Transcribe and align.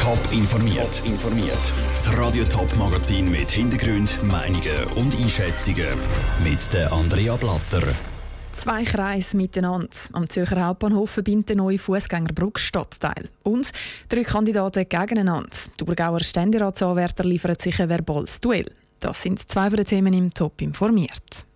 Top 0.00 0.18
informiert. 0.32 1.02
informiert. 1.04 1.72
Das 1.92 2.16
Radio 2.16 2.44
Top 2.44 2.74
Magazin 2.76 3.30
mit 3.30 3.50
Hintergrund, 3.50 4.22
Meinungen 4.24 4.84
und 4.96 5.14
Einschätzungen 5.20 5.88
mit 6.42 6.72
der 6.72 6.90
Andrea 6.92 7.36
Blatter. 7.36 7.82
Zwei 8.52 8.84
Kreise 8.84 9.36
miteinander. 9.36 9.88
Am 10.12 10.28
Zürcher 10.28 10.64
Hauptbahnhof 10.64 11.10
verbindet 11.10 11.50
der 11.50 11.56
neue 11.56 11.78
Fußgängerbrück 11.78 12.58
Stadtteil. 12.58 13.28
Und 13.42 13.70
drei 14.08 14.24
Kandidaten 14.24 14.88
gegeneinander. 14.88 15.50
Die 15.78 15.84
Thurgauer 15.84 16.20
Ständeratsanwärter 16.20 17.24
liefern 17.24 17.56
sich 17.58 17.80
ein 17.82 17.88
verbales 17.88 18.40
Duell. 18.40 18.70
Das 19.00 19.22
sind 19.22 19.48
zwei 19.48 19.68
von 19.68 19.76
den 19.76 19.86
Themen 19.86 20.14
im 20.14 20.32
Top 20.32 20.60
informiert. 20.62 21.47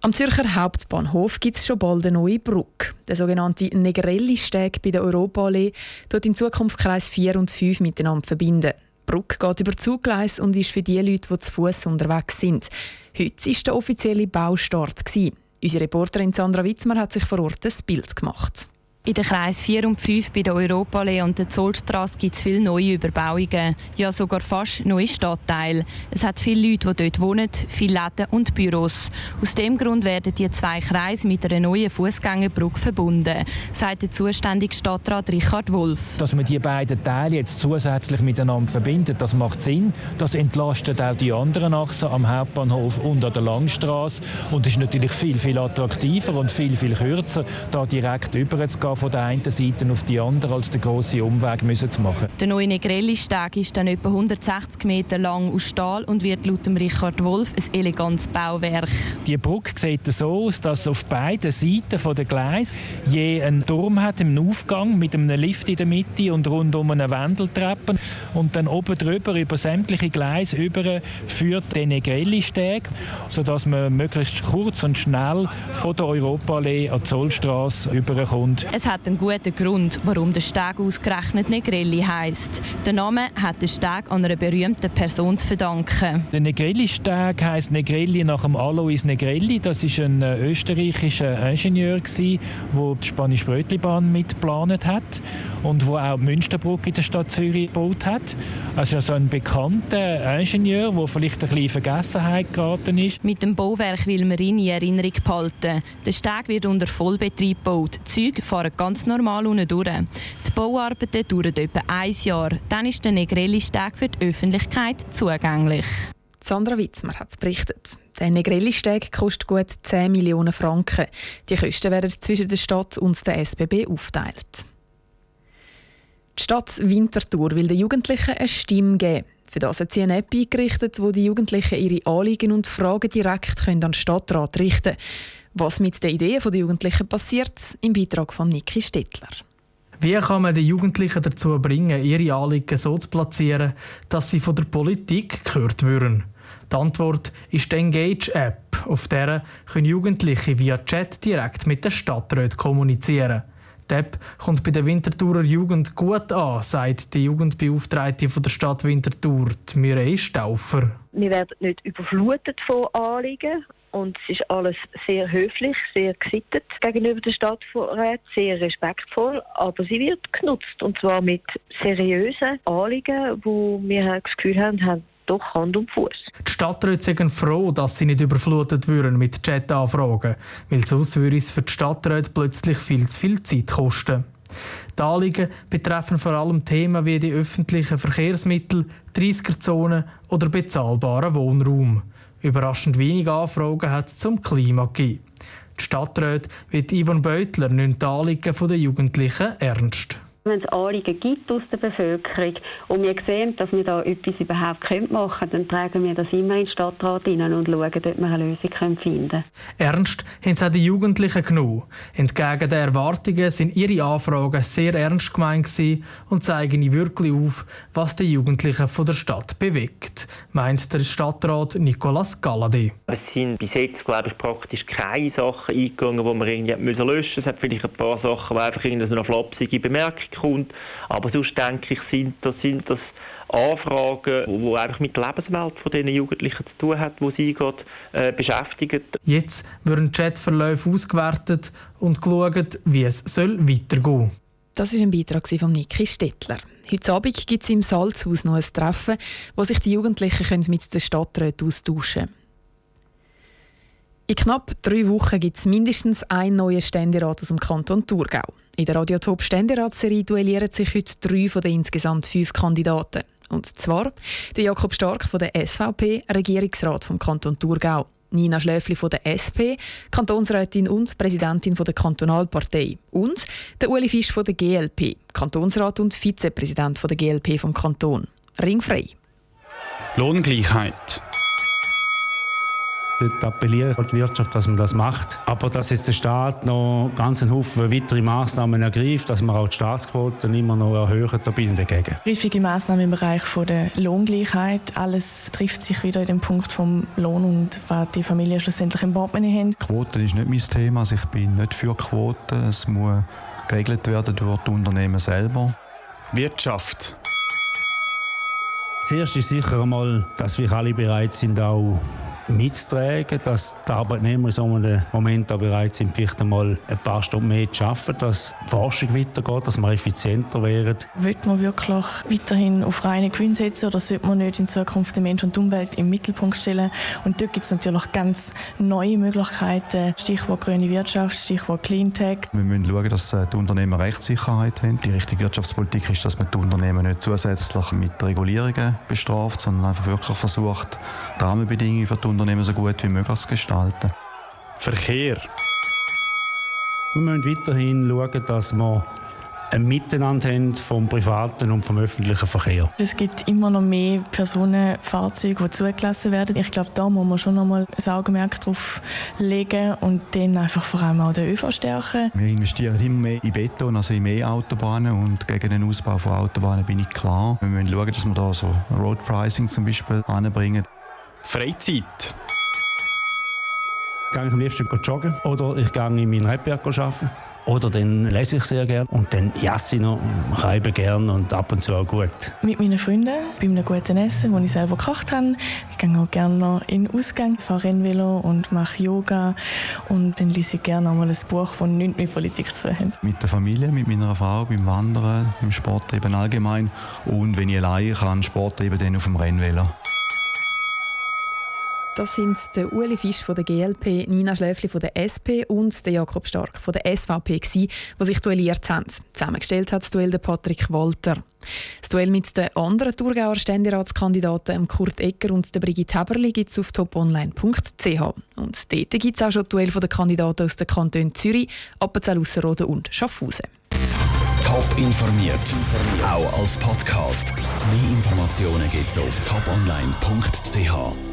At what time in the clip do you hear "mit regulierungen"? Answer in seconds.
337.92-338.96